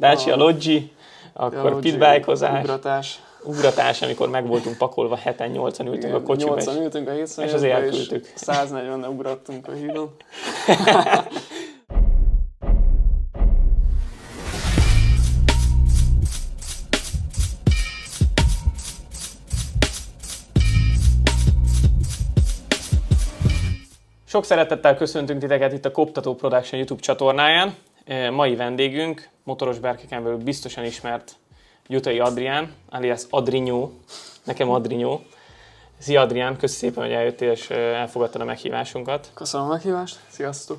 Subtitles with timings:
[0.00, 0.92] Dacia Loggi,
[1.32, 3.20] akkor pitbike-ozás, ugratás.
[3.42, 7.44] ugratás, amikor meg voltunk pakolva, heten, nyolcan ültünk a kocsiba, és 8 ültünk a hétszön,
[7.44, 8.32] és azért elküldtük.
[8.34, 10.10] 140 ugrottunk a hídon.
[24.24, 27.74] Sok szeretettel köszöntünk titeket itt a Koptató Production YouTube csatornáján.
[28.10, 31.36] E, Mai vendégünk, motoros berkeken belül biztosan ismert
[31.86, 33.92] Jutai Adrián, alias Adrinyó,
[34.44, 35.20] nekem Adrinyó.
[35.98, 39.30] Szia Adrián, köszi szépen, hogy eljöttél és e, elfogadtad a meghívásunkat.
[39.34, 40.78] Köszönöm a meghívást, sziasztok!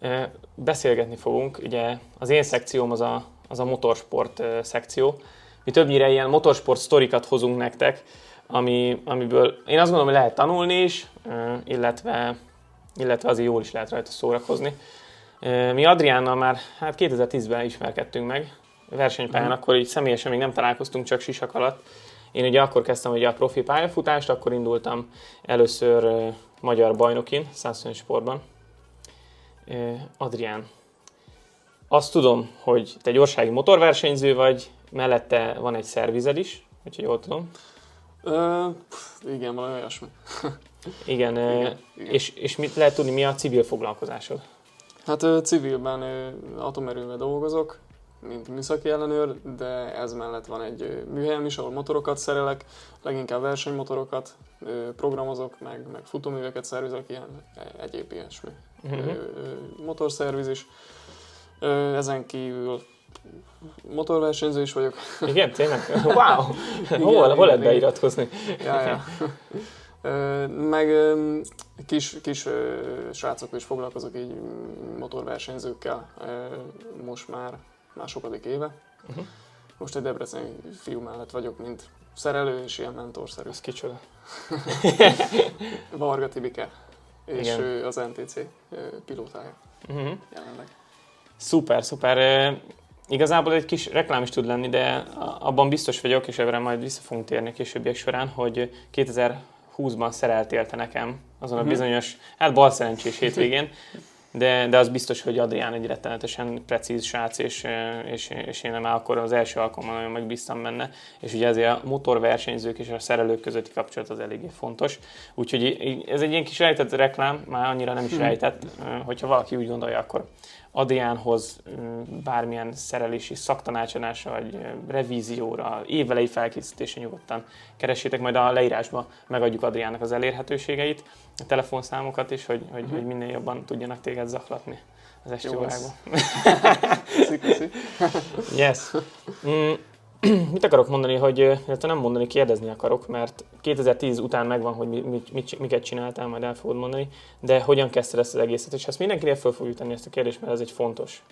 [0.00, 5.20] E, Beszélgetni fogunk, ugye az én szekcióm az a, az a motorsport szekció.
[5.64, 8.02] Mi többnyire ilyen motorsport sztorikat hozunk nektek,
[8.46, 11.06] ami, amiből én azt gondolom, hogy lehet tanulni is,
[11.64, 12.36] illetve,
[12.96, 14.76] illetve azért jól is lehet rajta szórakozni.
[15.74, 18.52] Mi Adriánnal már hát 2010-ben ismerkedtünk meg,
[18.88, 21.86] versenypályán, akkor így személyesen még nem találkoztunk, csak sisak alatt.
[22.32, 25.10] Én ugye akkor kezdtem ugye a profi pályafutást, akkor indultam
[25.42, 28.42] először e, magyar bajnokin, 120 sportban.
[29.68, 30.66] E, Adrián,
[31.88, 37.50] azt tudom, hogy te gyorsági motorversenyző vagy, mellette van egy szervized is, hogyha jól tudom.
[38.22, 40.08] Ö, pff, igen, valami olyasmi.
[41.06, 42.12] Igen, igen, Igen, igen.
[42.12, 44.40] És, és mit lehet tudni, mi a civil foglalkozásod?
[45.06, 46.02] Hát civilben
[46.58, 47.78] atomerővel dolgozok,
[48.20, 52.64] mint műszaki ellenőr, de ez mellett van egy műhelyem is, ahol motorokat szerelek,
[53.02, 54.34] leginkább versenymotorokat,
[54.96, 58.50] programozok, meg, meg futóműveket szervizek, ilyen e- egyéb ilyesmi.
[58.82, 58.94] Mhm.
[58.94, 60.66] Ö, ö, motorszerviz is.
[61.94, 62.80] Ezen kívül
[63.94, 64.94] motorversenyző is vagyok.
[65.20, 65.80] Igen, tényleg?
[66.04, 66.44] Wow!
[66.82, 68.28] Igen, hol, hol lehet beiratkozni?
[68.64, 69.04] ja, ja.
[70.48, 70.88] meg
[71.86, 72.46] kis, kis
[73.12, 74.34] srácokkal is foglalkozok, így
[74.98, 76.08] motorversenyzőkkel
[77.04, 77.58] most már
[77.92, 78.74] másokadik éve.
[79.08, 79.24] Uh-huh.
[79.78, 83.48] Most egy debreceni fiú mellett vagyok, mint szerelő és ilyen mentorszerű.
[83.48, 84.00] Ez kicsoda.
[85.90, 86.70] Varga Tibike,
[87.24, 87.84] és Igen.
[87.84, 88.34] az NTC
[89.04, 89.54] pilótája
[89.88, 90.10] uh-huh.
[90.34, 90.66] jelenleg.
[91.36, 92.60] Szuper, szuper.
[93.08, 95.04] Igazából egy kis reklám is tud lenni, de
[95.38, 99.40] abban biztos vagyok, és ebben majd vissza fogunk térni későbbiek során, hogy 2000
[99.80, 101.70] 20-ban szereltélte nekem azon a mhm.
[101.70, 103.68] bizonyos, hát balszerencsés hétvégén
[104.32, 107.66] de, de az biztos, hogy Adrián egy rettenetesen precíz srác, és,
[108.12, 111.80] és, és én már akkor az első alkalommal nagyon megbíztam benne, és ugye azért a
[111.84, 114.98] motorversenyzők és a szerelők közötti kapcsolat az eléggé fontos.
[115.34, 115.64] Úgyhogy
[116.08, 118.20] ez egy ilyen kis rejtett reklám, már annyira nem is Mhm.
[118.20, 118.62] rejtett,
[119.04, 120.28] hogyha valaki úgy gondolja, akkor
[120.72, 121.60] Adriánhoz
[122.24, 124.58] bármilyen szerelési szaktanácsadásra, vagy
[124.88, 127.44] revízióra, évelei felkészítése nyugodtan
[127.76, 131.02] keressétek, majd a leírásba megadjuk Adriánnak az elérhetőségeit,
[131.38, 132.92] a telefonszámokat is, hogy, hogy, Mhm.
[132.92, 134.78] hogy minél jobban tudjanak téged zaklatni
[135.24, 135.90] az esti Jó órákban.
[138.56, 138.90] Yes.
[139.46, 139.72] Mm,
[140.52, 145.00] mit akarok mondani, hogy, illetve nem mondani, kérdezni akarok, mert 2010 után megvan, hogy mi,
[145.00, 147.08] mit, mit, miket csináltál, majd el fogod mondani,
[147.40, 150.40] de hogyan kezdted ezt az egészet, és ezt mindenkinél föl fogjuk tenni ezt a kérdést,
[150.40, 151.22] mert ez egy fontos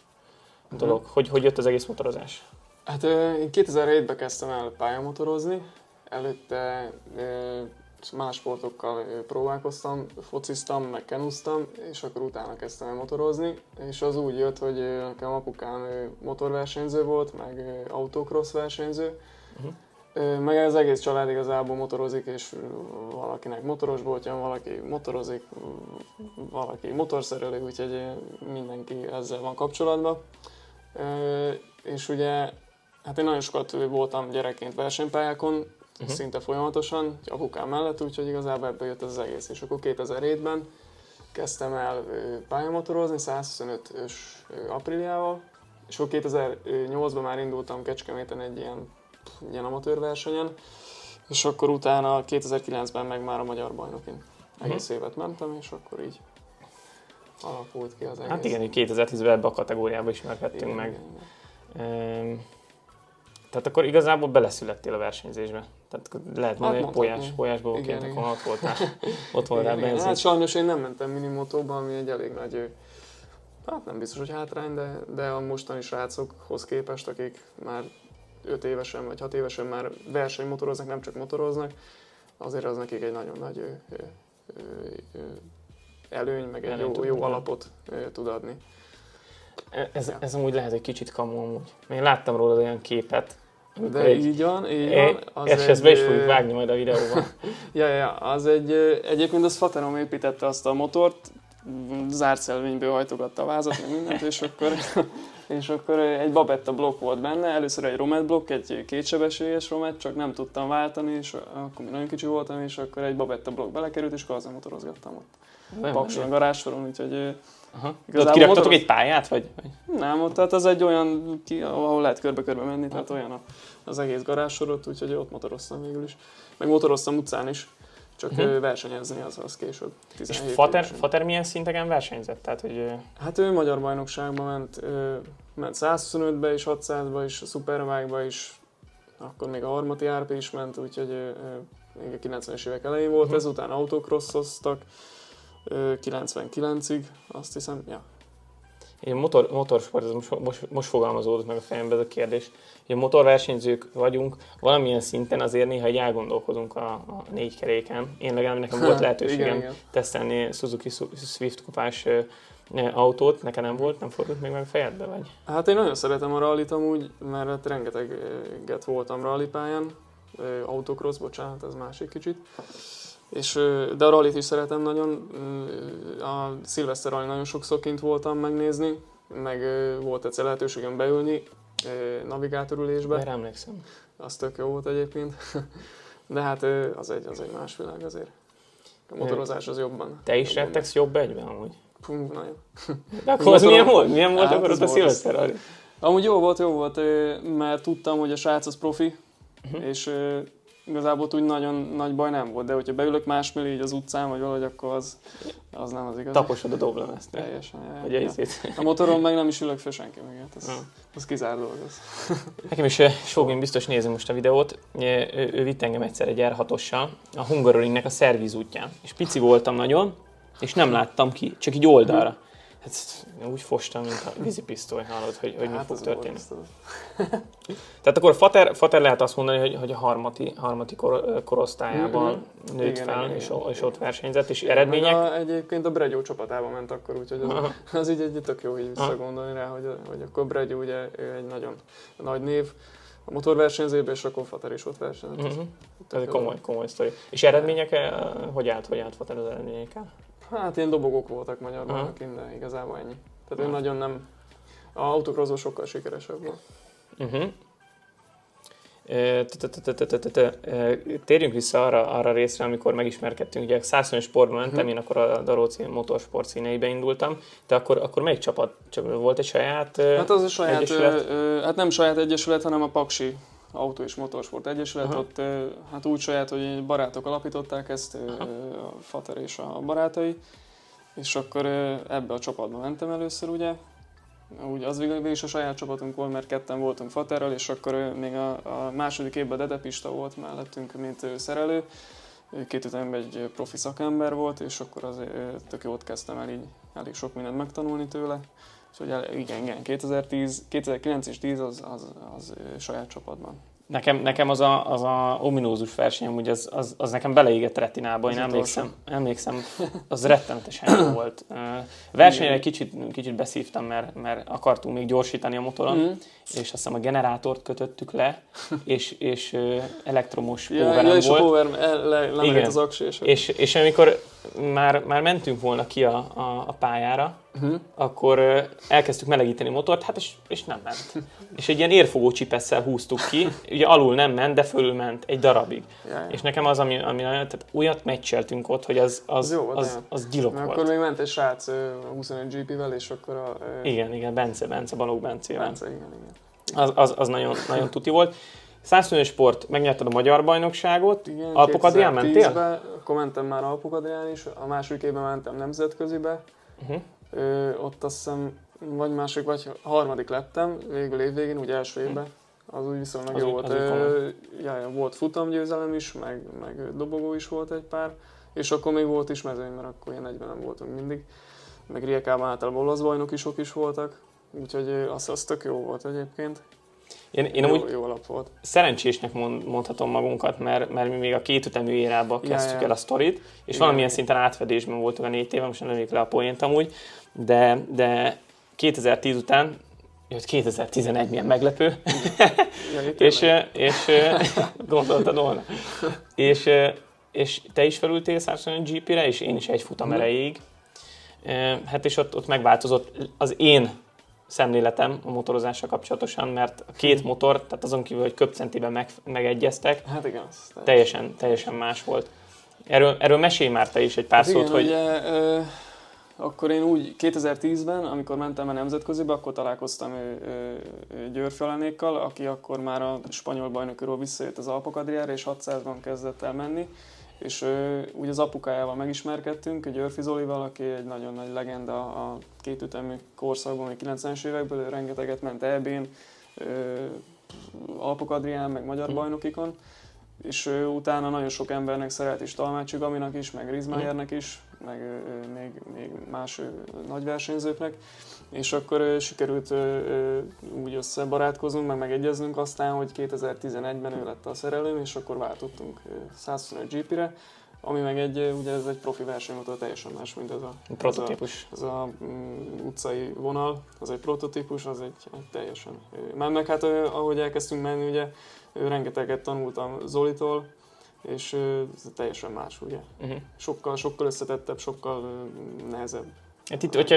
[0.77, 1.05] dolog.
[1.05, 2.43] Hogy, hogy jött az egész motorozás?
[2.85, 5.63] Hát én 2007-ben kezdtem el pályamotorozni,
[6.09, 6.93] előtte
[8.13, 13.55] más sportokkal próbálkoztam, fociztam, meg kenuztam, és akkor utána kezdtem el motorozni,
[13.89, 19.19] és az úgy jött, hogy nekem apukám motorversenyző volt, meg autocross versenyző.
[20.13, 22.57] Ö, meg az egész család igazából motorozik, és
[23.11, 25.43] valakinek motoros boltja, van, valaki motorozik,
[26.51, 28.03] valaki motorszerelő, úgyhogy
[28.53, 30.23] mindenki ezzel van kapcsolatban.
[31.83, 32.53] És ugye,
[33.05, 35.65] hát én nagyon sokat voltam gyerekként versenypályákon.
[36.01, 36.17] Uh-huh.
[36.17, 39.49] szinte folyamatosan, apukám mellett, úgyhogy igazából ebből jött az egész.
[39.49, 40.69] És akkor 2007-ben
[41.33, 42.05] kezdtem el
[42.49, 44.13] pályamotorozni 125-ös
[44.49, 45.41] ö, apríliával,
[45.89, 48.89] és akkor 2008-ban már indultam Kecskeméten egy ilyen,
[49.51, 50.55] ilyen amatőr versenyen,
[51.29, 54.23] és akkor utána 2009-ben meg már a magyar bajnokin.
[54.61, 56.21] Egész évet mentem, és akkor így
[57.43, 58.31] alakult ki az egész.
[58.31, 60.89] Hát igen, így 2010-ben ebbe a kategóriába ismerkedtünk Igen, meg.
[60.89, 61.03] igen,
[61.75, 61.87] igen.
[61.87, 62.35] Ehm,
[63.51, 65.65] Tehát akkor igazából beleszülettél a versenyzésbe.
[65.91, 67.01] Tehát lehet mondani, hogy mondhatni.
[67.19, 68.77] polyás, polyásból Hát Igen, akkor ott voltál,
[69.33, 70.07] ott voltál Igen, benzin.
[70.07, 72.71] Hát sajnos én nem mentem minimotóba, ami egy elég nagy,
[73.67, 77.85] hát nem biztos, hogy hátrány, de, de a mostani srácokhoz képest, akik már
[78.45, 81.73] 5 évesen vagy 6 évesen már versenymotoroznak, nem csak motoroznak,
[82.37, 83.65] azért az nekik egy nagyon nagy ö,
[83.97, 84.03] ö,
[85.15, 85.19] ö,
[86.09, 88.57] előny, meg egy Előny jó, jó alapot ö, tud adni.
[89.93, 90.17] Ez, Ja.
[90.21, 91.73] ez amúgy lehet egy kicsit kamu amúgy.
[91.91, 93.37] Én láttam róla olyan képet.
[93.91, 95.45] De egy, így van, így egy, van.
[95.45, 97.27] Az és ezt be is fogjuk vágni majd a videóban.
[97.73, 98.73] Ja, ja, az egy,
[99.11, 101.31] egyébként az Faterom építette azt a motort,
[102.09, 104.73] zárt szelvényből hajtogatta a vázat, meg mindent, és akkor
[105.59, 110.17] és akkor egy Babetta blokk volt benne, először egy Romet blokk, egy kétsebességes Romet, csak
[110.17, 114.13] nem tudtam váltani, és akkor még nagyon kicsi voltam, és akkor egy Babetta blokk belekerült,
[114.13, 115.37] és akkor motorozgattam ott.
[115.93, 117.35] Pakson, a garázsoron, úgyhogy
[117.71, 117.89] Aha.
[117.89, 118.73] Ott kiraktatok motor...
[118.73, 119.49] egy pályát, vagy?
[119.99, 123.41] Nem, ott tehát az egy olyan, ki, ahol lehet körbe-körbe menni, tehát olyan a,
[123.89, 126.17] az egész garázsorot, úgyhogy ott motoroztam végül is.
[126.57, 127.69] Meg motoroztam utcán is,
[128.17, 128.61] csak uh-huh.
[128.61, 129.93] versenyezni az, az később.
[130.29, 132.43] És Fater, Fater milyen szinteken versenyzett?
[132.43, 132.93] Tehát, hogy...
[133.19, 134.81] Hát ő magyar bajnokságban ment,
[135.55, 138.61] ment 125-be és 600-ba is, a Superbike-ba is,
[139.19, 141.35] akkor még a harmati RP is ment, úgyhogy
[142.01, 143.37] még a 90-es évek elején volt, uh-huh.
[143.37, 144.83] ezután autocrossoztak,
[145.71, 148.03] 99-ig, azt hiszem, ja.
[149.01, 152.51] Én motor, motorsport, ez most, most, most fogalmazódott meg a fejembe ez a kérdés.
[152.87, 158.17] Hogy motorversenyzők vagyunk, valamilyen szinten azért néha egy elgondolkozunk a, a négy keréken.
[158.19, 159.75] Én legalább nekem volt lehetőségem igen, igen.
[159.91, 162.07] tesztelni Suzuki Swift kupás
[162.93, 165.31] autót, nekem nem volt, nem fordult még meg fejedbe, vagy?
[165.47, 169.91] Hát én nagyon szeretem a rallit amúgy, mert hát rengeteget voltam rallipályán,
[170.67, 172.37] autocross, bocsánat, ez másik kicsit.
[173.29, 173.53] És,
[173.97, 175.31] de a rallit is szeretem nagyon.
[176.21, 178.99] A Szilveszter rally nagyon sokszor kint voltam megnézni,
[179.29, 179.61] meg
[180.03, 181.43] volt egyszer lehetőségem beülni
[182.29, 183.19] navigátorülésbe.
[183.19, 183.85] Erre emlékszem.
[184.17, 185.35] Az tök jó volt egyébként.
[186.27, 186.63] De hát
[186.97, 188.31] az egy, az egy más világ azért.
[189.11, 190.21] A motorozás az jobban.
[190.25, 191.73] Te is rettegsz jobb egyben amúgy?
[192.01, 192.57] Pum, nagyon.
[193.25, 194.09] De akkor az milyen volt?
[194.09, 195.55] Milyen volt hát akkor ott a Szilveszter rally?
[196.01, 197.01] Amúgy jó volt, jó volt,
[197.57, 199.17] mert tudtam, hogy a srác az profi,
[199.65, 199.87] uh-huh.
[199.87, 200.11] és
[200.89, 204.41] igazából úgy nagyon nagy baj nem volt, de hogyha beülök másmilli így az utcán, vagy
[204.41, 205.19] valahogy, akkor az,
[205.73, 206.33] az nem az igaz.
[206.33, 207.31] Taposod a doblam ezt.
[207.31, 207.81] Teljesen.
[208.03, 208.31] Hogy ja.
[208.77, 210.71] A motoron meg nem is ülök fel senki meg, hát ez,
[211.15, 211.77] az kizár dolog.
[211.87, 212.01] Az.
[212.71, 216.41] Nekem is eh, Sogin biztos nézi most a videót, ő, ő vitt engem egyszer egy
[216.41, 216.55] r
[217.37, 218.91] a Hungaroringnek a szerviz útján.
[219.03, 220.15] És pici voltam nagyon,
[220.61, 222.37] és nem láttam ki, csak így oldalra.
[222.89, 226.39] Hát úgy fostam, mint a vízipisztoly, hallod, hogy, hogy hát mi fog történni.
[228.03, 232.77] Tehát akkor Fater, Fater lehet azt mondani, hogy, hogy a harmati, harmati kor, korosztályában mm-hmm.
[232.77, 233.69] nőtt igen, fel, igen, és, igen.
[233.69, 235.15] és ott versenyzett, és igen, eredmények?
[235.15, 237.71] A, egyébként a Bregyó csapatában ment akkor, úgyhogy az,
[238.01, 241.47] az így egy tök jó így visszagondolni rá, hogy, hogy akkor Bregyó ugye ő egy
[241.47, 241.75] nagyon
[242.17, 242.73] nagy név,
[243.25, 245.55] a motorversenyzőben, és akkor Fater is ott versenyzett.
[245.55, 245.67] Mm-hmm.
[246.11, 247.13] Ez egy komoly, komoly sztori.
[247.31, 248.13] És eredmények, eh,
[248.53, 250.13] hogy állt, hogy állt Fater az eredményekkel?
[250.51, 253.15] Hát ilyen dobogók voltak magyar bajnokin, de igazából ennyi.
[253.49, 254.29] Tehát ő nagyon nem...
[254.93, 256.61] A autocrossban sokkal sikeresebb volt.
[261.25, 263.65] Térjünk vissza arra, arra részre, amikor megismerkedtünk.
[263.65, 264.91] Ugye 120 sportban mentem, uh-huh.
[264.91, 267.39] én akkor a Daróci motorsport színeibe indultam.
[267.67, 268.75] De akkor, akkor melyik csapat?
[268.89, 272.89] Csak volt egy saját Hát az a saját, ö, hát nem saját egyesület, hanem a
[272.89, 273.37] Paksi
[273.73, 275.19] Autó és Motorsport Egyesület, Aha.
[275.19, 275.41] ott
[275.91, 278.43] hát úgy saját, hogy barátok alapították ezt, Aha.
[278.43, 280.39] a Fater és a barátai,
[281.15, 281.67] és akkor
[282.09, 283.75] ebbe a csapatba mentem először, ugye,
[284.71, 288.35] úgy az végül is a saját csapatunk volt, mert ketten voltunk Faterral, és akkor még
[288.35, 291.85] a, a második évben Dede Pista volt mellettünk, mint szerelő,
[292.69, 295.21] két után egy profi szakember volt, és akkor az
[295.69, 298.41] tök jót kezdtem el így elég sok mindent megtanulni tőle.
[299.01, 303.61] Úgyhogy igen, igen, 2010, 2009 és 10 az, az, az, saját csapatban.
[303.89, 308.31] Nekem, nekem az, a, az a ominózus verseny, úgy az, az, az nekem beleégett retinába,
[308.31, 309.65] én emlékszem, emlékszem,
[310.09, 311.45] az rettenetesen volt.
[312.13, 316.11] Versenyre kicsit, kicsit beszívtam, mert, mert akartunk még gyorsítani a motoron, mm.
[316.53, 318.43] és azt hiszem a generátort kötöttük le,
[318.85, 319.57] és, és
[320.05, 321.41] elektromos ja, ja, és volt.
[321.41, 321.67] a power
[322.05, 323.05] le, az aksi.
[323.05, 324.23] És, és, és amikor
[324.73, 327.81] már, már mentünk volna ki a, a, a pályára, uh-huh.
[327.95, 331.13] akkor elkezdtük melegíteni a motort, hát és, és nem ment.
[331.57, 335.39] és egy ilyen érfogó csipesszel húztuk ki, ugye alul nem ment, de fölül ment egy
[335.39, 335.83] darabig.
[336.09, 336.27] Jaj.
[336.31, 339.87] És nekem az, ami, ami tehát újat meccseltünk ott, hogy az, az, az, jó, az,
[339.87, 340.71] az, az gyilok volt.
[340.71, 341.67] Akkor még ment egy srác
[342.15, 343.57] 21 GP-vel, és akkor a...
[343.83, 345.55] Igen, igen, Bence, Bence, Balogh Bence.
[345.55, 346.83] Bence, igen, igen.
[346.83, 348.35] Az, az, az nagyon, nagyon tuti volt.
[348.89, 352.81] 125 sport, megnyerted a magyar bajnokságot, Igen, Alpok Adrián mentél?
[352.97, 356.43] Akkor mentem már Alpok Adrián is, a második évben mentem nemzetközibe,
[356.83, 357.03] uh-huh.
[357.31, 362.27] Ö, ott azt hiszem vagy második, vagy harmadik lettem, végül évvégén, úgy első évben.
[362.67, 363.69] Az úgy viszonylag az jó volt.
[363.69, 364.29] Ö,
[364.63, 368.15] ja, ja, volt futamgyőzelem is, meg, meg dobogó is volt egy pár,
[368.55, 371.25] és akkor még volt is mezőny, mert akkor ilyen 40 nem voltunk mindig.
[371.87, 374.21] Meg Riekában általában olasz bajnokisok is voltak,
[374.51, 376.63] úgyhogy az, az tök jó volt egyébként.
[377.31, 378.51] Én, én jó, amúgy jó alap volt.
[378.61, 382.85] szerencsésnek mond, mondhatom magunkat, mert, mert mi még a két ütemű érába kezdtük ja, ja.
[382.85, 383.79] el a sztorit, és Igen.
[383.79, 386.93] valamilyen szinten átfedésben voltunk a négy éve, most nem le a poént amúgy,
[387.45, 388.39] de, de
[388.77, 389.77] 2010 után
[390.29, 391.97] jött 2011, milyen meglepő,
[392.95, 393.95] ja, és, és
[394.87, 395.65] gondoltad volna.
[396.35, 396.71] és,
[397.33, 400.61] és te is felültél 125 GP-re, és én is egy futam erejéig.
[401.87, 403.91] Hát és ott, ott megváltozott az én
[404.47, 410.07] szemléletem a motorozással kapcsolatosan, mert a két motor, tehát azon kívül, hogy köpcentiben meg, megegyeztek,
[410.07, 410.47] Hát igen,
[410.85, 412.29] teljesen, teljesen más volt.
[412.87, 414.85] Erről, erről mesélj már te is egy pár Hát szót, igen, hogy...
[414.85, 415.61] ugye, ö,
[416.41, 420.83] akkor én úgy 2010-ben, amikor mentem a nemzetközibe, akkor találkoztam ő, ő,
[421.15, 425.97] ő Györfi Alanékkal, aki akkor már a spanyol bajnokról visszajött az Alpok Adriára, és 600-ban
[426.01, 426.89] kezdett el menni.
[427.39, 433.15] És ő, úgy az apukájával megismerkedtünk, Györfi Zolival, aki egy nagyon nagy legenda a kétütemű
[433.35, 436.03] korszakban, még 90-es évekből, ő rengeteget ment EB-n,
[437.97, 439.15] Alpok Adrián, meg magyar Hm.
[439.15, 439.75] bajnokikon
[440.43, 445.23] és ő utána nagyon sok embernek szeret is, Talmácsi Gaminak is, meg Rizmájernek is, meg
[445.55, 446.61] még, még más
[447.09, 447.97] nagy versenyzőknek,
[448.51, 449.75] és akkor sikerült
[450.83, 456.13] úgy összebarátkozunk, meg megegyeznünk aztán, hogy 2011-ben ő lett a szerelőm, és akkor váltottunk ö,
[456.35, 457.35] 125 GP-re,
[457.81, 461.69] ami meg egy, ugye ez egy profi versenymotor, teljesen más, mint ez a, Prototípus.
[461.73, 465.93] ez a mm, utcai vonal, az egy prototípus, az egy, egy teljesen...
[466.35, 468.33] Már meg hát ahogy elkezdtünk menni, ugye
[468.73, 470.67] rengeteget tanultam Zolitól,
[471.23, 471.53] és
[471.95, 472.99] ez teljesen más, ugye.
[473.21, 473.39] Uh-huh.
[473.57, 475.49] Sokkal, sokkal összetettebb, sokkal
[475.91, 476.27] nehezebb.
[476.65, 477.17] Hát itt, hogyha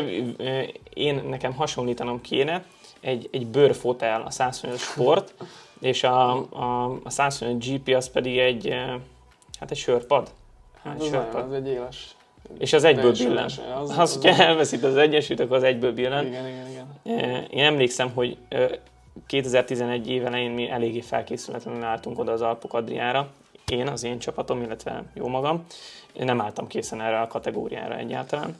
[0.93, 2.65] én nekem hasonlítanom kéne,
[2.99, 5.33] egy, egy bőrfotel a 125 Sport,
[5.81, 8.69] és a, a, a 125 GP az pedig egy,
[9.59, 10.31] hát egy sörpad.
[10.83, 11.43] Hát egy az, sörpad.
[11.43, 12.15] az egy éles.
[12.57, 13.35] És az egyből billen.
[13.35, 13.71] verseny.
[13.71, 16.25] Az, az, hogyha elveszít az egyesült, akkor az egyből billen.
[16.25, 17.43] Igen, igen, igen.
[17.49, 18.65] Én emlékszem, hogy ö,
[19.27, 23.29] 2011 év elején mi eléggé felkészületlenül álltunk oda az Alpok Adriára.
[23.67, 25.65] Én, az én csapatom, illetve jó magam.
[26.13, 28.59] Én nem álltam készen erre a kategóriára egyáltalán.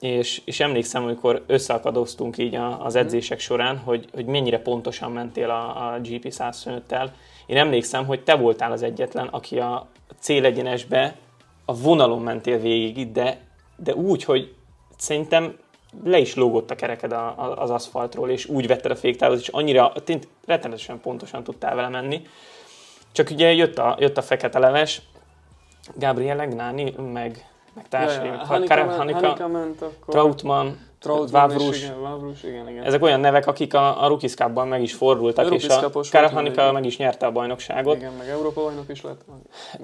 [0.00, 5.92] És, és emlékszem, amikor összeakadoztunk így az edzések során, hogy, hogy mennyire pontosan mentél a,
[5.92, 7.08] a GP 125-tel.
[7.46, 9.86] Én emlékszem, hogy te voltál az egyetlen, aki a
[10.18, 11.16] célegyenesbe
[11.64, 13.40] a vonalon mentél végig, de,
[13.76, 14.54] de úgy, hogy
[14.96, 15.56] szerintem
[16.04, 19.48] le is lógott a kereked a, a, az aszfaltról, és úgy vetted a féktávot, és
[19.48, 22.26] annyira tény, rettenetesen pontosan tudtál vele menni.
[23.16, 25.02] Csak ugye jött a, jött a fekete leves,
[25.94, 30.14] Gabriele Gnani, meg, meg társai, Kare- ment, Hanika, Hanika ment akkor.
[30.14, 30.68] Trautmann,
[30.98, 32.84] Trautmann igen, igen, igen.
[32.84, 36.10] ezek olyan nevek, akik a, a Rookies Cup-ban meg is fordultak, A és a Cup-os
[36.10, 36.72] Kare volt Hanika mindegy.
[36.74, 37.96] meg is nyerte a bajnokságot.
[37.96, 39.20] Igen, meg Európa bajnok is lett.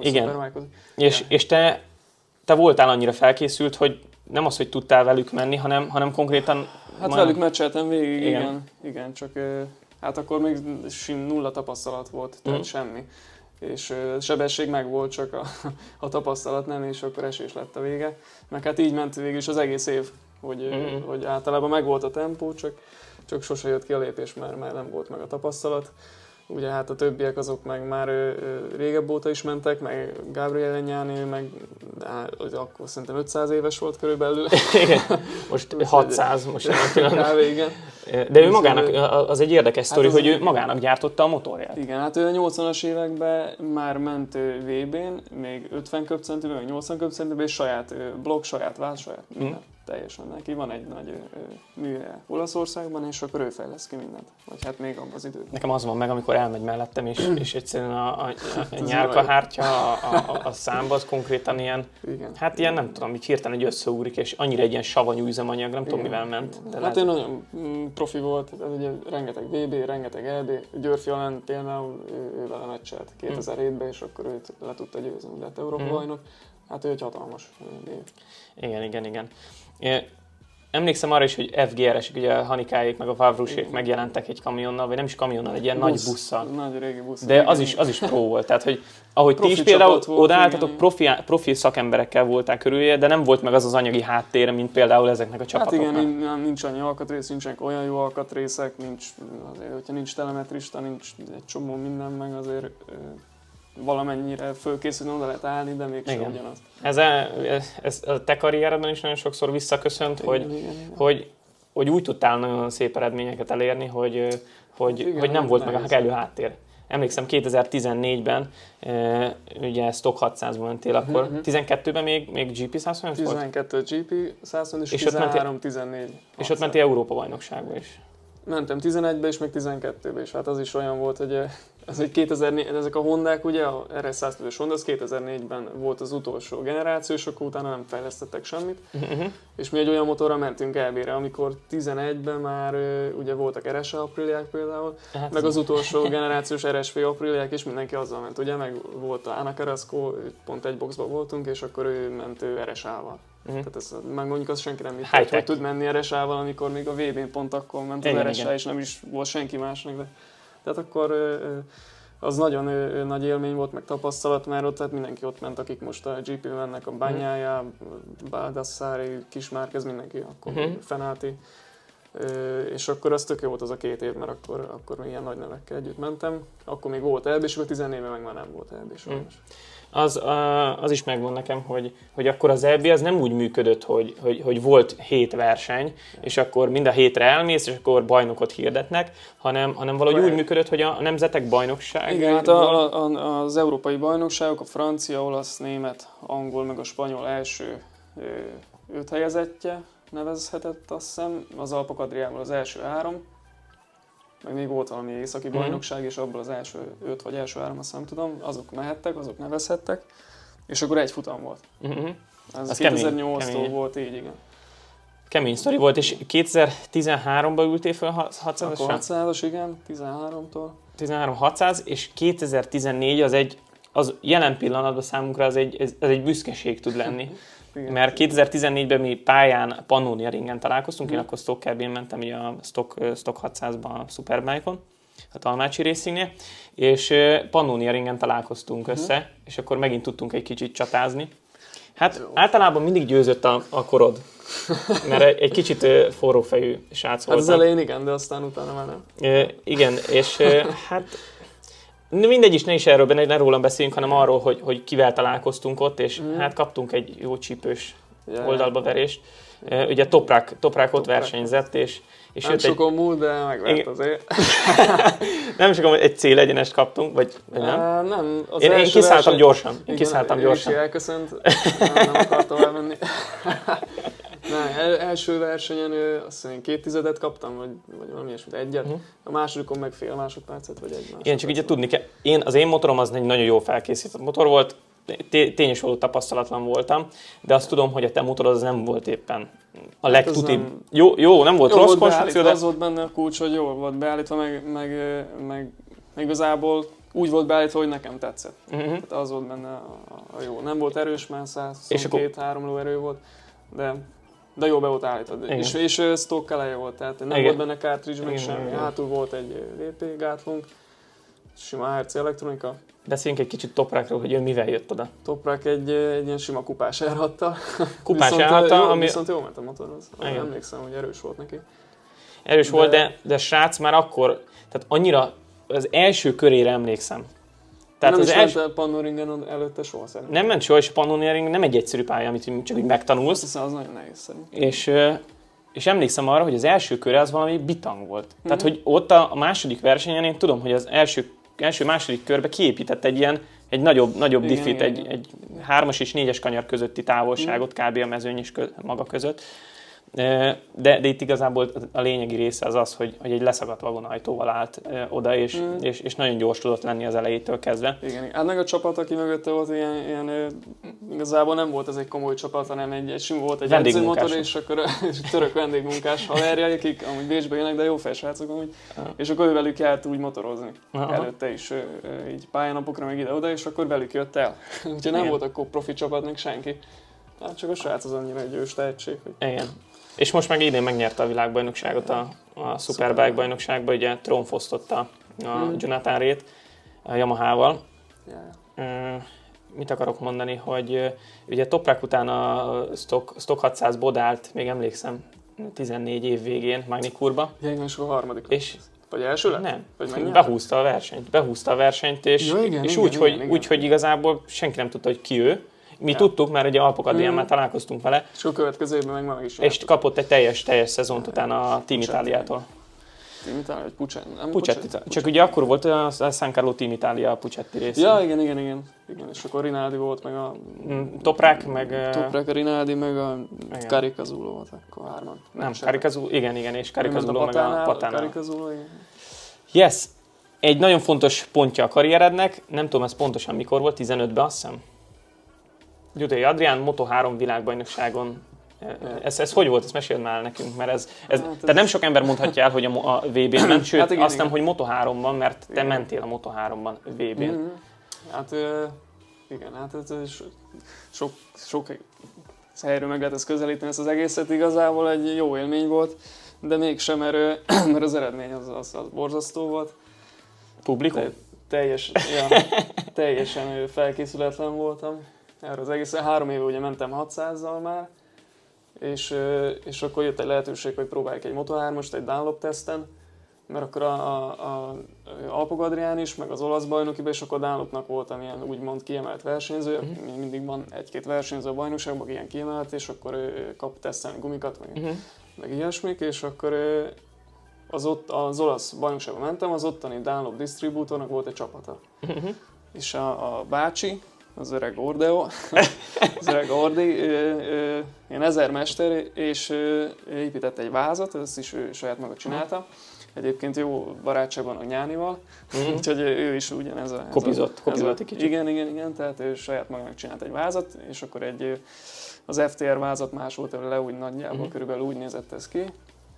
[0.01, 0.53] Igen.
[0.97, 1.31] És, Igen.
[1.31, 1.81] és te,
[2.45, 6.57] te voltál annyira felkészült, hogy nem az, hogy tudtál velük menni, hanem, hanem konkrétan...
[6.57, 8.29] Hát majdnem- velük meccseltem végig, Igen.
[8.41, 8.65] igen.
[8.83, 9.13] igen.
[9.13, 9.31] csak
[10.03, 10.57] hát akkor még
[10.89, 12.69] sim nulla tapasztalat volt, tehát Mhm.
[12.69, 13.09] semmi.
[13.59, 15.43] És sebesség meg volt, csak a,
[15.99, 18.19] a tapasztalat nem, és akkor esés lett a vége.
[18.49, 21.03] Meg hát így ment végül is az egész év, hogy, ö, Mhm.
[21.07, 22.73] hogy általában meg volt a tempó, csak,
[23.25, 25.93] csak sose jött ki a lépés, mert már nem volt meg a tapasztalat.
[26.47, 30.75] Ugye hát a többiek azok meg már ö, ö, régebb óta is mentek, meg Gabriel
[30.75, 31.51] Enyáni, ő meg
[32.39, 34.47] hogy akkor szerintem 500 éves volt körülbelül.
[34.83, 35.01] Igen,
[35.51, 36.69] most 600, most.
[36.95, 37.39] Kb.
[37.51, 37.69] igen.
[38.31, 41.77] De ő magának, az egy érdekes sztori, az hogy ő magának gyártotta a motorját.
[41.77, 47.45] Igen, hát ő a 80-as években már ment VB-n, még 50 köbcentiben, meg 80 köbcentiben,
[47.45, 49.49] és saját ő, blokk, saját váz, saját minden.
[49.49, 49.61] Mhm.
[49.85, 51.15] Teljesen neki van egy nagy
[51.75, 54.29] műje Olaszországban, és akkor ő fejlesz ki mindent.
[54.45, 55.49] Vagy hát még abban az időben.
[55.53, 59.63] Nekem az van meg, amikor elmegy mellettem, és, és egyszerűen a, a, a az nyálkahártya,
[59.93, 62.31] a, a, a számba, az konkrétan ilyen, Igen.
[62.35, 65.85] hát ilyen nem tudom, így hirtelen egy összeúrik, és annyira egy ilyen savanyú üzemanyag, nem
[65.85, 66.11] tudom Igen.
[66.11, 66.61] mivel ment.
[66.63, 71.11] De hát lehet- ő nagyon mm, profi volt, ez ugye rengeteg VB, rengeteg EB, Györfi
[71.11, 75.59] Alán például ő, ő vele meccselt 2007-ben, és akkor őt le tudta győzni, de hát
[75.59, 76.21] Európa bajnok.
[76.69, 77.53] Hát ő egy hatalmas
[77.85, 78.03] név.
[78.55, 79.29] Igen, igen, igen.
[79.83, 80.07] É,
[80.71, 84.97] Emlékszem arra is, hogy FGR-esek, ugye a Hanikáék meg a Vavrusék megjelentek egy kamionnal, vagy
[84.97, 86.45] nem is kamionnal, egy ilyen nagy busszal.
[86.45, 87.25] Nagy régi busz.
[87.25, 90.77] De az is, az is pro volt, tehát hogy ahogy ti Profi is például odaálltatok,
[90.77, 95.11] profi, profi szakemberekkel voltál körülje, de nem volt meg az az anyagi háttér, mint például
[95.11, 95.91] ezeknek a Hát csapatoknak.
[95.93, 99.07] igen, nin- nincs annyi alkatrész, nincsenek olyan jó alkatrészek, nincs,
[99.55, 102.71] azért, hogyha nincs telemetrista, nincs egy csomó minden, meg azért
[103.77, 106.31] valamennyire fölkészülni oda lehet állni, de mégsem Igen.
[106.31, 106.59] ugyanaz.
[106.83, 106.97] Ez,
[107.47, 110.93] ez, ez a te karrieredben is nagyon sokszor visszaköszönt, hogy, igen, igen, igen.
[110.97, 111.31] hogy,
[111.73, 114.43] hogy úgy tudtál nagyon szép eredményeket elérni, hogy,
[114.77, 116.53] hogy, Igen, hogy nem volt meg a kellő háttér.
[116.89, 118.51] Emlékszem 2014-ben,
[118.81, 121.39] e, ugye Stock 600-ban mentél akkor, Mhm.
[121.43, 123.29] 12-ben még, még GP 120 volt?
[123.37, 126.13] 12 GP, 120 és, És ott mentél- 13, 14.
[126.37, 128.01] És ott mentél Európa bajnokságba is.
[128.45, 131.39] Mentem 11-be és meg 12-be is, hát az is olyan volt, hogy
[131.87, 136.61] ez egy 2004, ezek a Hondák, ugye, a RS110-es Honda, az 2004-ben volt az utolsó
[136.61, 138.79] generáció, és akkor utána nem fejlesztettek semmit.
[138.93, 139.33] Uh-huh.
[139.57, 142.75] És mi egy olyan motorra mentünk elbére, amikor 11-ben már
[143.19, 148.21] ugye voltak RS Apriliák például, Hát meg az utolsó generációs RSV Apriliák, és mindenki azzal
[148.21, 150.13] ment, ugye, meg volt a Ana Carrasco,
[150.45, 153.19] pont egy boxban voltunk, és akkor ő ment ő RSA-val.
[153.47, 153.59] Uh-huh.
[153.59, 156.93] Tehát ez, meg mondjuk az senki nem hitt, hogy tud menni RSA-val, amikor még a
[156.93, 158.53] VB-n pont akkor ment az Igen, RSA, igen.
[158.53, 159.97] és nem is volt senki másnak.
[159.97, 160.09] De,
[160.63, 161.13] tehát akkor
[162.21, 162.65] az nagyon
[163.07, 166.45] nagy élmény volt, meg tapasztalat, mert ott tehát mindenki ott ment, akik most a GP
[166.55, 167.65] mennek, a Bányája,
[168.31, 170.61] Baldassari, Kismárkez, mindenki, akkor Mhm.
[170.61, 170.81] uh-huh.
[170.83, 171.39] Fenáti.
[172.73, 175.37] És akkor az tök jó volt az a két év, mert akkor, akkor ilyen nagy
[175.37, 176.41] nevekkel együtt mentem.
[176.65, 179.35] Akkor még volt elb, és akkor 14 meg már nem volt elb, sajnos.
[179.95, 180.21] Az,
[180.81, 184.41] az is megvan nekem, hogy, hogy akkor az EB az nem úgy működött, hogy, hogy,
[184.45, 189.75] hogy volt hét verseny, és akkor mind a hétre elmész, és akkor bajnokot hirdetnek, hanem,
[189.75, 192.15] hanem valahogy Vagy- úgy működött, hogy a nemzetek bajnokság.
[192.15, 196.85] Igen, hát a, a, a, az európai bajnokságok, a francia, olasz, német, angol, meg a
[196.85, 197.83] spanyol első
[198.95, 201.47] öt helyezettje nevezhetett, azt hiszem.
[201.57, 203.25] Az Alpok Adriával az első három,
[204.45, 205.57] meg még volt valami északi Mhm.
[205.57, 209.39] bajnokság, és abból az első öt vagy első három, azt nem tudom, azok mehettek, azok
[209.39, 210.03] nevezhettek,
[210.67, 211.61] és akkor egy futam volt.
[211.81, 212.11] Uh-huh.
[212.61, 213.71] Ez Az kemény, 2008-tól kemény.
[213.71, 214.33] volt így, igen.
[215.29, 220.69] Kemény sztori volt, és 2013-ban ültél fel 600 Akkor 600-as, igen, 13-tól.
[220.97, 223.59] 13 600, és 2014 az egy,
[223.93, 227.31] az jelen pillanatban számunkra az egy, ez, ez egy büszkeség tud lenni.
[227.75, 227.93] Igen.
[227.93, 231.27] Mert 2014-ben mi pályán Pannonia ringen találkoztunk, én Mhm.
[231.27, 234.81] akkor Stock Carbon mentem ugye a Stock, Stock 600-ban a Superbike-on,
[235.33, 236.31] a Talmácsi Racingnél,
[236.75, 237.15] és
[237.51, 241.29] Pannonia ringen találkoztunk össze, és akkor megint tudtunk egy kicsit csatázni.
[241.95, 242.31] Hát Jó.
[242.35, 244.19] általában mindig győzött a, a korod,
[245.09, 247.55] mert egy, kicsit forrófejű srác Hát az voltam.
[247.65, 249.05] elején igen, de aztán utána már nem.
[249.21, 250.37] Ö, igen, és
[250.89, 251.05] hát
[252.21, 255.81] mindegy is, ne is erről, ne, ne rólam beszéljünk, hanem arról, hogy, hogy kivel találkoztunk
[255.81, 256.39] ott, és Mhm.
[256.39, 257.95] hát kaptunk egy jó csípős
[258.35, 259.21] Ja, oldalba verést.
[259.69, 261.19] Ö, Ugye Toprák, Toprák ott Toprák.
[261.19, 262.01] versenyzett, és,
[262.33, 263.93] és Nem egy, sokon múlt, de megvert Igen.
[263.93, 264.25] azért.
[265.59, 267.81] nem sokan, egy célegyenest kaptunk, vagy, vagy nem?
[267.81, 268.47] Á, nem.
[268.51, 270.73] Az Én, én kiszálltam verseny- gyorsan, én Igen, kiszálltam gyorsan.
[270.73, 271.31] Is elköszönt,
[271.79, 272.95] nem, nem akart tovább menni.
[274.51, 278.55] Nem, el, első versenyen ő, azt hiszem én két tizedet kaptam, vagy, vagy valami ilyesmit,
[278.55, 278.85] egyet.
[278.85, 278.95] Mhm.
[279.25, 281.27] A másodikon meg fél másodpercet, vagy egy másodpercet.
[281.27, 284.47] Igen, csak ugye tudni kell, én, az én motorom az egy nagyon jó felkészített motor
[284.47, 284.77] volt,
[285.31, 287.07] té- tényes való tapasztalatlan voltam,
[287.41, 289.51] de azt tudom, hogy a te motorod az nem volt éppen
[290.01, 290.61] a legtutibb.
[290.61, 293.39] nem- Jó, jó, nem volt Jó rossz volt konstrukció, de az volt benne a kulcs,
[293.39, 294.91] hogy jól volt beállítva, meg, meg,
[295.47, 295.71] meg,
[296.15, 298.57] meg igazából úgy volt beállítva, hogy nekem tetszett.
[298.71, 298.81] Mhm.
[298.81, 299.99] Tehát az volt benne a,
[300.37, 300.61] a jó.
[300.61, 301.43] Nem volt erős, már
[301.89, 303.19] És akkor- 122-3 ló erő volt,
[303.77, 303.95] de,
[304.55, 305.07] de jó be volt.
[305.43, 305.59] Igen.
[305.59, 307.43] És, és stock eleje volt, tehát nem Igen.
[307.45, 308.67] volt benne cartridge, meg semmi.
[308.67, 308.79] igen.
[308.79, 310.65] Hátul volt egy VP gátlunk,
[311.57, 312.75] sima HRC elektronika,
[313.07, 315.09] Beszéljünk egy kicsit Toprákról, hogy ő mivel jött oda.
[315.25, 317.57] Toprak egy, egy ilyen sima kupás elhattal.
[318.05, 320.11] Kupás viszont, jó, ami Viszont jó ment a motorhoz.
[320.21, 320.37] Igen.
[320.37, 321.61] Emlékszem, hogy erős volt neki.
[322.43, 325.33] erős de- volt, de, de srác már akkor, tehát annyira
[325.67, 327.25] az első körére emlékszem.
[328.03, 330.37] Tehát nem az is első, ment el Pannoringen előtte soha szerintem.
[330.37, 333.41] nem ment soha, és a Pannoniering nem egy egyszerű pálya, amit csak úgy Azt megtanulsz.
[333.41, 334.63] hiszem, az nagyon nehéz szerintem.
[334.63, 334.91] És,
[335.73, 338.25] és emlékszem arra, hogy az első köre az valami bitang volt.
[338.25, 338.47] Mhm.
[338.47, 343.05] Tehát, hogy ott a, második versenyen én tudom, hogy az első, első második körbe kiépített
[343.05, 345.11] egy ilyen, egy nagyobb, nagyobb Igen, diffit, igen, egy, igen.
[345.11, 345.27] egy
[345.61, 347.97] hármas és négyes kanyar közötti távolságot kb.
[347.97, 349.43] a mezőny és kö, maga között.
[350.15, 354.81] De, de itt igazából a lényegi része az az, hogy, hogy egy leszakadt vagonajtóval állt
[355.09, 355.77] oda, és, Mm.
[355.81, 357.99] és, és nagyon gyors tudott lenni az elejétől kezdve.
[358.03, 360.51] Igen, hát meg a csapat, aki mögötte volt, ilyen, ilyen
[361.13, 364.55] igazából nem volt ez egy komoly csapat, hanem egy, egy sima volt egy edzőmotor, és
[364.55, 368.75] akkor és török vendégmunkás haverja, akik amúgy Bécsbe jönnek, de jó fejsrácok amúgy,
[369.17, 370.71] és akkor ő velük járt úgy motorozni.
[370.91, 371.15] Aha.
[371.15, 371.73] Előtte is
[372.31, 374.57] így pályanapokra, meg ide-oda, és akkor velük jött el.
[374.95, 375.29] Úgyhogy nem Igen.
[375.29, 376.79] volt akkor profi csapatnak senki.
[377.41, 379.67] Hát csak a srác az annyira egy ős tehetség, hogy Igen.
[380.17, 385.09] És most meg idén megnyerte a világbajnokságot a, a Superbike bajnokságban, ugye trónfosztotta a
[385.47, 385.73] Mm.
[385.79, 386.45] Jonathan Rét
[387.03, 387.83] a Yamaha-val.
[388.77, 389.23] yeah.
[389.75, 391.15] Mit akarok mondani, hogy
[391.49, 395.25] ugye Toprak után a Stock, Stock 600 bodált, még emlékszem,
[395.75, 398.45] 14 év végén Magnikurba, Ja, igen, és a harmadik.
[398.49, 398.77] és
[399.11, 399.63] Vagy első lett?
[399.63, 400.33] nem, Vagy megnyert?
[400.33, 403.49] behúzta a versenyt, behúzta a versenyt, és, Ja, igen, és igen, úgy, igen, hogy, igen.
[403.51, 405.67] úgy, hogy igazából senki nem tudta, hogy ki ő.
[406.03, 406.17] Mi Ja.
[406.17, 407.37] tudtuk, mert ugye Alpokadélyán Mm.
[407.37, 410.91] már találkoztunk vele, És a következő évben meg meg is és kapott egy teljes, teljes
[410.91, 412.03] szezont utána a Team Puccetti.
[412.03, 412.65] Itáliától.
[413.45, 414.29] Team Italia, vagy Puccetti?
[414.37, 417.97] Nem Puccetti, csak ugye akkor volt a San Carlo Team Italia a Puccetti rész.
[417.97, 418.83] Ja, igen, igen, igen.
[419.09, 419.29] igen.
[419.33, 420.55] És akkor Rinaldi volt, meg a
[420.89, 422.11] Mm, Toprák, meg...
[422.13, 423.39] Toprák, a Rinaldi, meg a
[423.75, 423.89] Igen.
[423.89, 425.41] Caricazulo volt akkor hárman.
[425.53, 428.19] Nem, se- Karikazulo, igen, igen, és Karikazulo meg a Patánál, Patánál.
[428.21, 428.89] Caricazulo, igen.
[429.73, 430.05] Yes,
[430.61, 434.83] egy nagyon fontos pontja a karrierednek, nem tudom ez pontosan mikor volt, 15-ben azt hiszem.
[436.13, 438.43] Gyutai Adrián Moto3 világbajnokságon
[439.23, 439.85] ez, ez hogy volt?
[439.85, 442.71] Ezt meséld már nekünk, mert ez, ez, Hát ez- tehát nem sok ember mondhatja el,
[442.71, 445.87] hogy a, a VB-n ment, sőt Hát igen, azt nem, hogy Moto3-ban, mert te Igen.
[445.87, 447.43] mentél a Moto3-ban VB-n.
[447.43, 447.67] Mhm.
[448.31, 448.55] Hát
[449.49, 450.53] igen, hát ez, so-
[451.11, 451.87] sok, sok
[452.83, 456.17] helyről meg lehet ezt közelíteni ezt az egészet, igazából egy jó élmény volt,
[456.61, 457.37] de mégsem, mert,
[457.93, 459.95] mert az eredmény az, az, az borzasztó volt.
[460.83, 461.23] Publikum?
[461.23, 461.31] Te,
[461.69, 462.59] teljes, ja,
[463.15, 465.21] teljesen felkészületlen voltam
[465.63, 466.25] erre az egészen.
[466.25, 468.09] Három éve ugye mentem 600-zal már,
[468.99, 469.37] és,
[469.85, 473.07] és akkor jött egy lehetőség, hogy próbáljuk egy Moto3-ost egy Dunlop teszten,
[473.67, 474.51] mert akkor a, a,
[474.89, 474.97] a
[475.49, 479.95] Alpog Adrián is, meg az olasz bajnokiban, és akkor Dunlopnak voltam ilyen úgymond kiemelt versenyző,
[479.95, 480.37] uh-huh.
[480.37, 484.91] mindig van egy-két versenyző a bajnokságban, ilyen kiemelt, és akkor ő kap tesztelni gumikat, meg,
[484.97, 485.17] uh-huh.
[485.55, 486.75] meg ilyesmik, és akkor
[487.91, 491.99] az, ott, az olasz bajnokságban mentem, az ottani Dunlop distribútornak volt egy csapata.
[492.23, 492.55] Uh-huh.
[492.93, 494.23] És a, a bácsi,
[494.55, 495.47] az öreg Ordeo,
[496.39, 501.93] az öreg Ordi, ő, ő, ilyen ezermester, és ő épített egy vázat, ezt is ő
[501.93, 502.87] saját maga csinálta.
[503.35, 505.39] Egyébként jó barátságban a Nyánival,
[505.77, 505.93] mm-hmm.
[505.93, 507.27] úgyhogy ő is ugyanez a...
[507.31, 508.45] Kopizott, ez kopizott egy kicsit.
[508.45, 511.81] Igen, igen, igen, tehát ő saját magának csinált egy vázat, és akkor egy
[512.45, 514.69] az FTR vázat másolt le úgy nagyjából, mm-hmm.
[514.69, 515.85] körülbelül úgy nézett ez ki,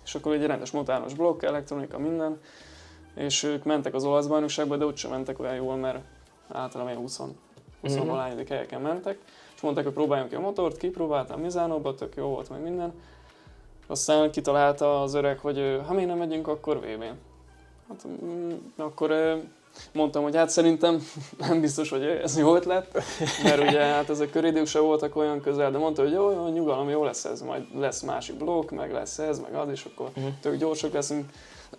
[0.05, 2.41] és akkor egy rendes motános blokk, elektronika, minden,
[3.15, 5.99] és ők mentek az olasz bajnokságba, de ott sem mentek olyan jól, mert
[6.49, 7.19] általában 20
[7.85, 8.09] 20 mm-hmm.
[8.09, 9.19] valányodik helyeken mentek,
[9.55, 12.93] és mondták, hogy próbáljunk ki a motort, kipróbáltam Mizánóba, tök jó volt, meg minden.
[13.87, 17.19] Aztán kitalálta az öreg, hogy ha mi nem megyünk, akkor VB-n.
[17.89, 19.41] Hát, mm, akkor
[19.93, 21.07] mondtam, hogy hát szerintem
[21.49, 23.03] nem biztos, hogy ez jó ötlet,
[23.43, 26.89] mert ugye hát ezek köridők se voltak olyan közel, de mondta, hogy jó, jó nyugalom,
[26.89, 30.33] jó lesz ez, majd lesz másik blokk, meg lesz ez, meg az, és akkor uh-huh.
[30.41, 31.31] tök gyorsak leszünk.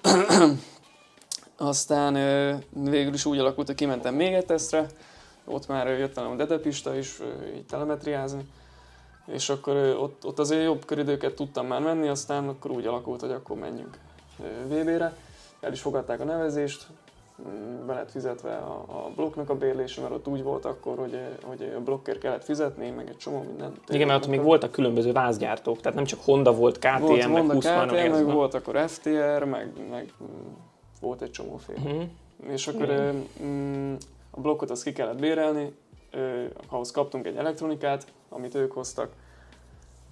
[1.58, 2.14] Aztán
[2.70, 4.88] végül is úgy alakult, hogy kimentem még egy tesztre,
[5.46, 7.20] ott már jött a Dedepista is
[7.56, 8.50] így telemetriázni,
[9.26, 13.32] és akkor ott, ott azért jobb köridőket tudtam már menni, aztán akkor úgy alakult, hogy
[13.32, 13.98] akkor menjünk
[14.68, 15.18] VB-re.
[15.60, 16.88] El is fogadták a nevezést,
[17.48, 21.20] mm, be lett fizetve a, a blokknak a bérlése, mert ott úgy volt akkor, hogy,
[21.44, 23.72] hogy a blokkért kellett fizetni, meg egy csomó minden.
[23.88, 27.32] Igen, mert ott még voltak különböző vázgyártók, tehát nem csak Honda volt, KTM, volt, meg
[27.32, 30.14] Honda, 20 KTM, meg volt akkor FTR, meg, meg
[31.02, 31.76] volt egy csomó fél.
[31.76, 32.04] Uh-huh.
[32.48, 33.94] És akkor mm,
[34.36, 35.76] a blokkot azt ki kellett bérelni,
[36.70, 39.12] ahhoz kaptunk egy elektronikát, amit ők hoztak,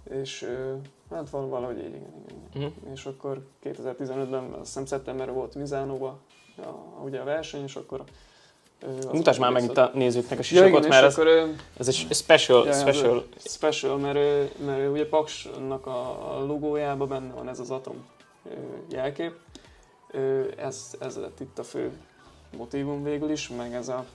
[0.09, 0.49] és
[1.09, 2.13] hát valahogy így, igen,
[2.53, 2.67] igen.
[2.67, 2.93] Uh-huh.
[2.93, 6.19] És akkor 2015-ben, azt hiszem szeptemberben volt Mizánóba
[6.57, 8.03] a, ugye a verseny, és akkor
[9.11, 11.27] Mutasd már meg itt a nézőknek a sisakot, ja, igen, mert ez, akkor,
[11.77, 13.25] ez egy special, ja, special.
[13.37, 18.05] special, mert, mert ugye Paksnak a logójában benne van ez az atom
[18.89, 19.33] jelkép.
[20.57, 21.91] Ez, ez lett itt a fő
[22.57, 24.05] motivum végül is, meg ez a...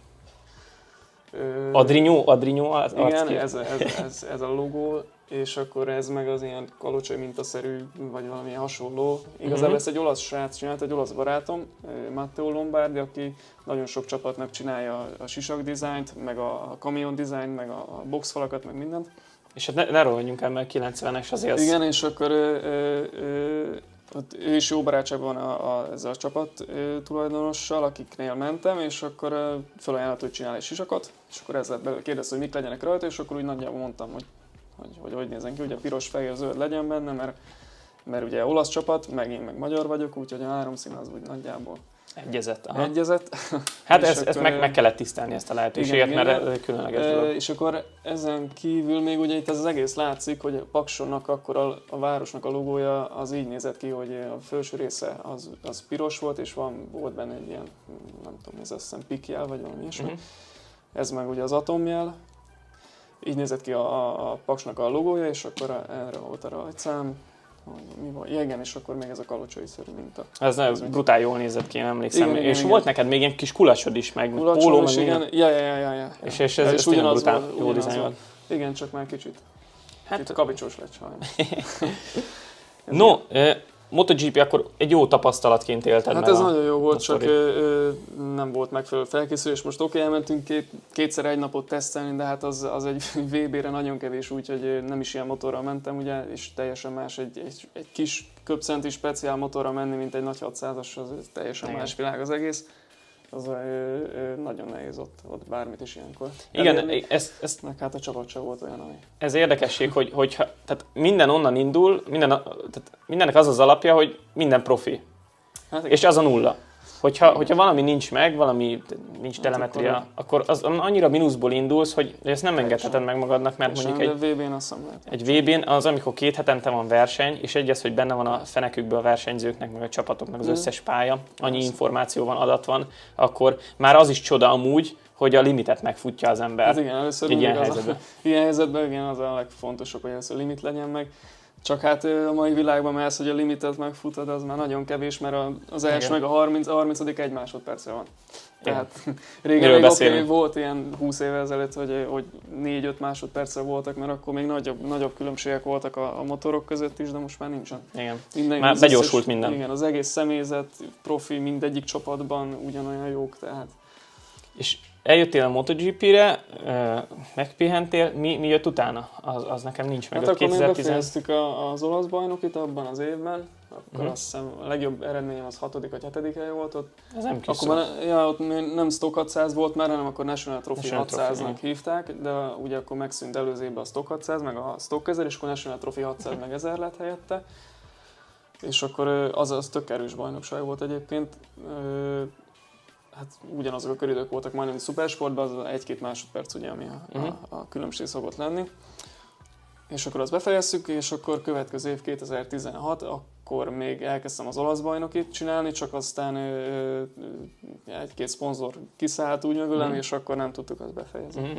[1.30, 6.28] Ö, Adrinyó, Adrinyó az Igen, ez, ez, ez, ez, a logó, és akkor ez meg
[6.28, 9.20] az ilyen kalocsai mintaszerű, vagy valami hasonló.
[9.36, 9.74] Igazából uh-huh.
[9.74, 11.66] ezt egy olasz srác csinált, egy olasz barátom,
[12.14, 17.70] Matteo Lombardi, aki nagyon sok csapatnak csinálja a sisak dizájnt, meg a kamion dizájnt, meg
[17.70, 19.10] a boxfalakat, meg mindent.
[19.54, 21.54] És hát ne, ne rohanjunk el, mert 90-es azért.
[21.54, 21.62] Az...
[21.62, 23.76] Igen, és akkor ö, ö, ö,
[24.14, 29.02] ott ő is jó barátságban a, a, ezzel a csapat ö, tulajdonossal, akiknél mentem, és
[29.02, 32.54] akkor ö, felajánlott, hogy csinál egy sisakot, és akkor ez lett belőle, kérdezte, hogy mik
[32.54, 34.24] legyenek rajta, és akkor úgy nagyjából mondtam, hogy
[34.78, 37.36] hogy hogy, hogy nézzen ki, ugye piros, fehér, zöld legyen benne, mert,
[38.02, 41.20] mert ugye olasz csapat, meg én meg magyar vagyok, úgyhogy a három szín az úgy
[41.20, 41.78] nagyjából
[42.14, 42.66] Egyezett.
[42.66, 42.82] Aha.
[42.82, 43.36] Egyezett.
[43.84, 47.04] Hát ezt, ezt meg, meg kellett tisztelni ezt a lehetőséget, igen, mert igen, ez különleges
[47.04, 47.34] e, dolog.
[47.34, 51.82] És akkor ezen kívül még ugye itt az egész látszik, hogy a Paksonnak akkor a,
[51.90, 56.18] a városnak a logója az így nézett ki, hogy a felső része az, az piros
[56.18, 57.66] volt, és van, volt benne egy ilyen,
[58.24, 60.04] nem tudom, ez azt hiszem pikjel, vagy valami ilyesmi.
[60.04, 60.20] Uh-huh.
[60.92, 62.14] Ez meg ugye az atomjel,
[63.24, 67.18] így nézett ki a, a, a Paksnak a logója, és akkor erre volt a rajtszám,
[68.02, 70.24] mi van, ja, igen, és akkor még ez a kalocsai szerű minta.
[70.38, 72.30] Ez, nem, ez brutál jól nézett ki, emlékszem.
[72.30, 72.94] Igen, és igen, volt igen.
[72.94, 75.24] neked még ilyen kis kulacsod is, meg póló, meg igen.
[75.30, 76.10] Ja, ja, ja, ja, ja.
[76.22, 78.16] És, és ez, ez, ez brutál, volt, jó dizájn volt.
[78.46, 79.38] Igen, csak már kicsit.
[80.04, 81.26] Hát, Kicsit kavicsos lett sajnos.
[83.00, 83.20] no,
[83.88, 87.90] MotoGP akkor egy jó tapasztalatként élted Hát ez a nagyon jó volt, csak ö,
[88.34, 89.62] nem volt megfelelő felkészülés.
[89.62, 93.70] Most oké, okay, elmentünk két, kétszer egy napot tesztelni, de hát az, az egy VB-re
[93.70, 97.86] nagyon kevés, úgyhogy nem is ilyen motorral mentem, ugye, és teljesen más egy, egy, egy
[97.92, 101.80] kis köpcenti speciál motorra menni, mint egy nagy 600-as, az teljesen Igen.
[101.80, 102.64] más világ az egész
[103.30, 106.28] az ö, ö, nagyon nehéz ott, ott bármit is ilyenkor.
[106.50, 108.98] Igen, Elérni, ez, ez, meg hát a csapat sem volt olyan, ami...
[109.18, 114.18] Ez érdekesség, hogy, hogy tehát minden onnan indul, minden, tehát mindennek az az alapja, hogy
[114.32, 115.00] minden profi.
[115.70, 116.56] Hát és az a nulla.
[117.00, 118.82] Hogyha, hogyha valami nincs meg, valami
[119.20, 123.56] nincs hát telemetria, akkor, akkor az annyira mínuszból indulsz, hogy ezt nem engedheted meg magadnak,
[123.56, 124.74] mert mondjuk egy, VB-n azt
[125.10, 128.38] egy VB-n az, amikor két hetente van verseny, és egy az, hogy benne van a
[128.44, 133.58] fenekükből a versenyzőknek, meg a csapatoknak az összes pálya, annyi információ van, adat van, akkor
[133.76, 136.66] már az is csoda amúgy, hogy a limitet megfutja az ember.
[136.66, 137.94] Hát igen, először ilyen az helyzetben.
[137.94, 141.10] A, ilyen helyzetben igen, az a legfontosabb, hogy először limit legyen meg.
[141.62, 145.18] Csak hát a mai világban már ez, hogy a limitet megfutod, az már nagyon kevés,
[145.18, 145.36] mert
[145.70, 146.20] az első Igen.
[146.20, 148.04] meg a 30, a 30 egy másodperce van.
[148.62, 148.92] Tehát
[149.42, 152.24] régen Miről még oké, volt ilyen 20 évvel ezelőtt, hogy, hogy
[152.62, 157.10] 4-5 másodperce voltak, mert akkor még nagyobb, nagyobb különbségek voltak a, a motorok között is,
[157.10, 157.80] de most már nincsen.
[157.94, 158.20] Igen.
[158.34, 159.52] Minden, Már begyorsult minden.
[159.52, 160.70] Igen, az egész személyzet,
[161.02, 163.68] profi, mindegyik csapatban ugyanolyan jók, tehát
[164.56, 164.76] És
[165.08, 166.44] eljöttél a MotoGP-re,
[167.34, 169.08] megpihentél, mi, mi jött utána?
[169.20, 170.20] Az, az nekem nincs meg.
[170.20, 174.10] Hát akkor még 2010 befejeztük a, az olasz bajnokit abban az évben, akkor uh-huh.
[174.10, 176.88] azt hiszem a legjobb eredményem az hatodik vagy hetedik hely volt ott.
[177.16, 178.38] Ez nem kis Akkor már, ja, ott
[178.74, 182.30] nem Stock 600 volt már, hanem akkor National Trophy National Trophy, 600-nak hívták, de
[182.62, 185.78] ugye akkor megszűnt előző évben a Stock 600, meg a Stock 1000, és akkor National
[185.78, 187.44] Trophy 600 meg 1000 lett helyette.
[188.60, 191.36] És akkor az, az tök erős bajnokság volt egyébként.
[193.18, 197.24] Hát ugyanazok a köridők voltak majdnem, mint szupersportban, az egy-két másodperc ugye, ami a, Mhm.
[197.24, 198.70] a, a különbség szokott lenni.
[199.88, 205.32] És akkor azt befejezzük, és akkor következő év 2016, akkor még elkezdtem az olasz bajnokit
[205.32, 207.02] csinálni, csak aztán ö,
[207.86, 209.96] egy-két szponzor kiszállt úgy mögülem, Mhm.
[209.98, 211.40] és akkor nem tudtuk azt befejezni.
[211.48, 211.58] Mhm.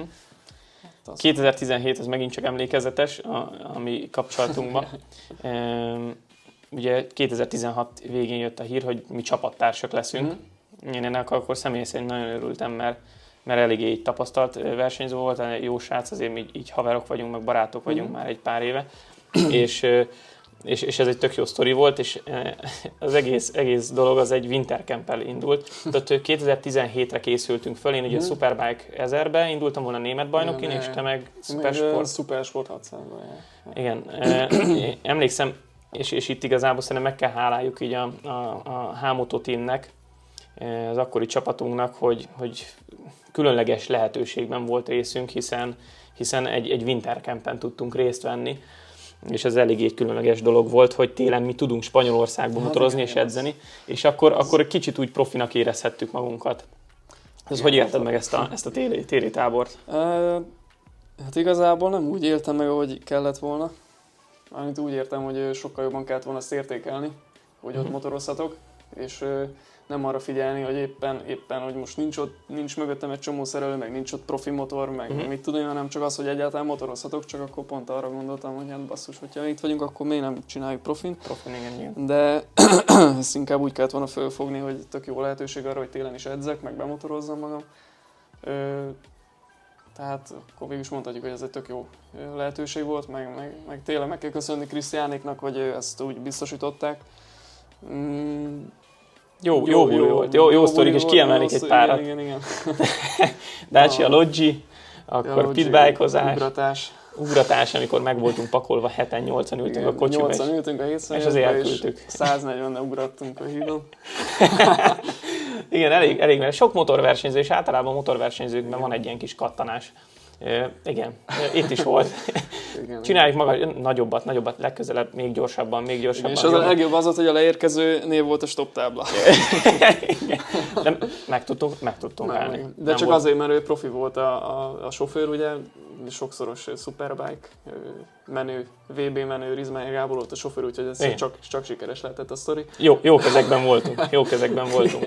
[0.82, 4.86] Hát az- 2017 az megint csak emlékezetes a, a mi kapcsolatunkban.
[6.72, 10.28] Ugye 2016 végén jött a hír, hogy mi csapattársak leszünk.
[10.28, 10.38] Mhm.
[10.94, 13.00] Én ennek akkor személy szerint nagyon örültem, mert,
[13.44, 17.32] mert eléggé így tapasztalt versenyző volt, egy jó srác, azért mi így, így haverok vagyunk,
[17.32, 18.18] meg barátok vagyunk Mhm.
[18.18, 18.86] már egy pár éve.
[19.50, 19.88] és,
[20.64, 22.22] és, és ez egy tök jó sztori volt, és
[23.00, 25.70] az egész, egész dolog az egy wintercamp indult.
[25.92, 28.28] Tehát ö, 2017-re készültünk föl, én ugye a Mhm.
[28.28, 33.72] Superbike 1000-be indultam volna német bajnokin, és te meg Supersport Supersport 600 -ban, ja.
[33.82, 34.04] igen,
[35.02, 35.54] emlékszem,
[35.92, 39.90] és, és itt igazából szerintem meg kell háláljuk így a, a, a Hámotó teamnek,
[40.90, 42.66] az akkori csapatunknak, hogy, hogy
[43.32, 45.76] különleges lehetőségben volt részünk, hiszen,
[46.18, 48.60] hiszen egy, egy wintercampen tudtunk részt venni,
[49.30, 53.16] és ez eléggé egy különleges dolog volt, hogy télen mi tudunk Spanyolországban Hát motorozni és
[53.16, 56.66] edzeni, és akkor, akkor egy kicsit úgy profinak érezhettük magunkat.
[57.50, 59.78] Ez hogy ez élted meg ezt a, ezt a téli, téli tábort?
[61.24, 63.72] Hát igazából nem úgy éltem meg, ahogy kellett volna.
[64.52, 67.12] Amit úgy értem, hogy sokkal jobban kellett volna ezt értékelni,
[67.60, 67.92] hogy ott Mhm.
[67.92, 68.56] motorozhatok,
[68.96, 69.26] és
[69.88, 73.76] nem arra figyelni, hogy éppen, éppen hogy most nincs ott, nincs mögöttem egy csomó szerelő,
[73.76, 75.28] meg nincs ott profi motor, meg Mhm.
[75.28, 78.86] mit tudom, hanem csak az, hogy egyáltalán motorozhatok, csak akkor pont arra gondoltam, hogy hát
[78.86, 81.18] basszus, hogyha itt vagyunk, akkor miért nem csináljuk profin.
[81.18, 82.06] Profin, igen, igen.
[82.06, 82.44] De
[83.20, 86.62] ezt inkább úgy kellett volna fölfogni, hogy tök jó lehetőség arra, hogy télen is edzek,
[86.62, 87.64] meg bemotorozzam magam.
[88.42, 88.88] Ö,
[89.96, 91.88] tehát akkor végül is mondhatjuk, hogy ez egy tök jó
[92.36, 97.02] lehetőség volt, meg, meg, meg tényleg meg kell köszönni Krisztiánéknak, hogy ezt úgy biztosították.
[97.92, 98.62] Mm,
[99.42, 102.00] Jó, jó, jó, jó, volt, jó, jó, sztorik, buli és kiemelnék jó egy párat.
[102.00, 102.40] Igen, igen,
[103.72, 104.12] Dacia Ah.
[104.12, 104.64] Loggi,
[105.06, 106.92] akkor Ja, pitbike-ozás, Ugratás.
[107.16, 110.94] ugratás, amikor meg voltunk pakolva, 7-8-an ültünk Igen, a kocsiba, 80 és ültünk a 7
[111.10, 112.04] és azért elküldtük.
[112.08, 113.88] 140 ugrattunk a hídon.
[115.70, 118.82] igen, elég, elég, mert sok motorversenyző, és általában motorversenyzőkben Igen.
[118.82, 119.94] van egy ilyen kis kattanás.
[120.40, 121.14] E, igen,
[121.54, 122.08] itt is volt.
[122.84, 126.32] Igen, Csináljuk maga nagyobbat, nagyobbat, legközelebb, még gyorsabban, még gyorsabban.
[126.32, 129.06] És az a legjobb az volt, hogy a leérkező név volt a stop tábla.
[130.22, 130.40] Igen.
[130.84, 130.98] De
[131.28, 132.58] meg tudtunk, meg tudtunk Nem, állni.
[132.58, 132.74] igen.
[132.78, 135.50] De Nem csak volt- azért, mert ő profi volt a, a, a sofőr, ugye,
[136.10, 137.48] sokszoros Superbike
[138.26, 141.16] menő, VB menő, Rizmányi Gábor volt a sofőr, úgyhogy ez Igen.
[141.16, 142.66] csak, csak sikeres lehetett a sztori.
[142.78, 145.06] Jó, jó kezekben voltunk, jó kezekben voltunk.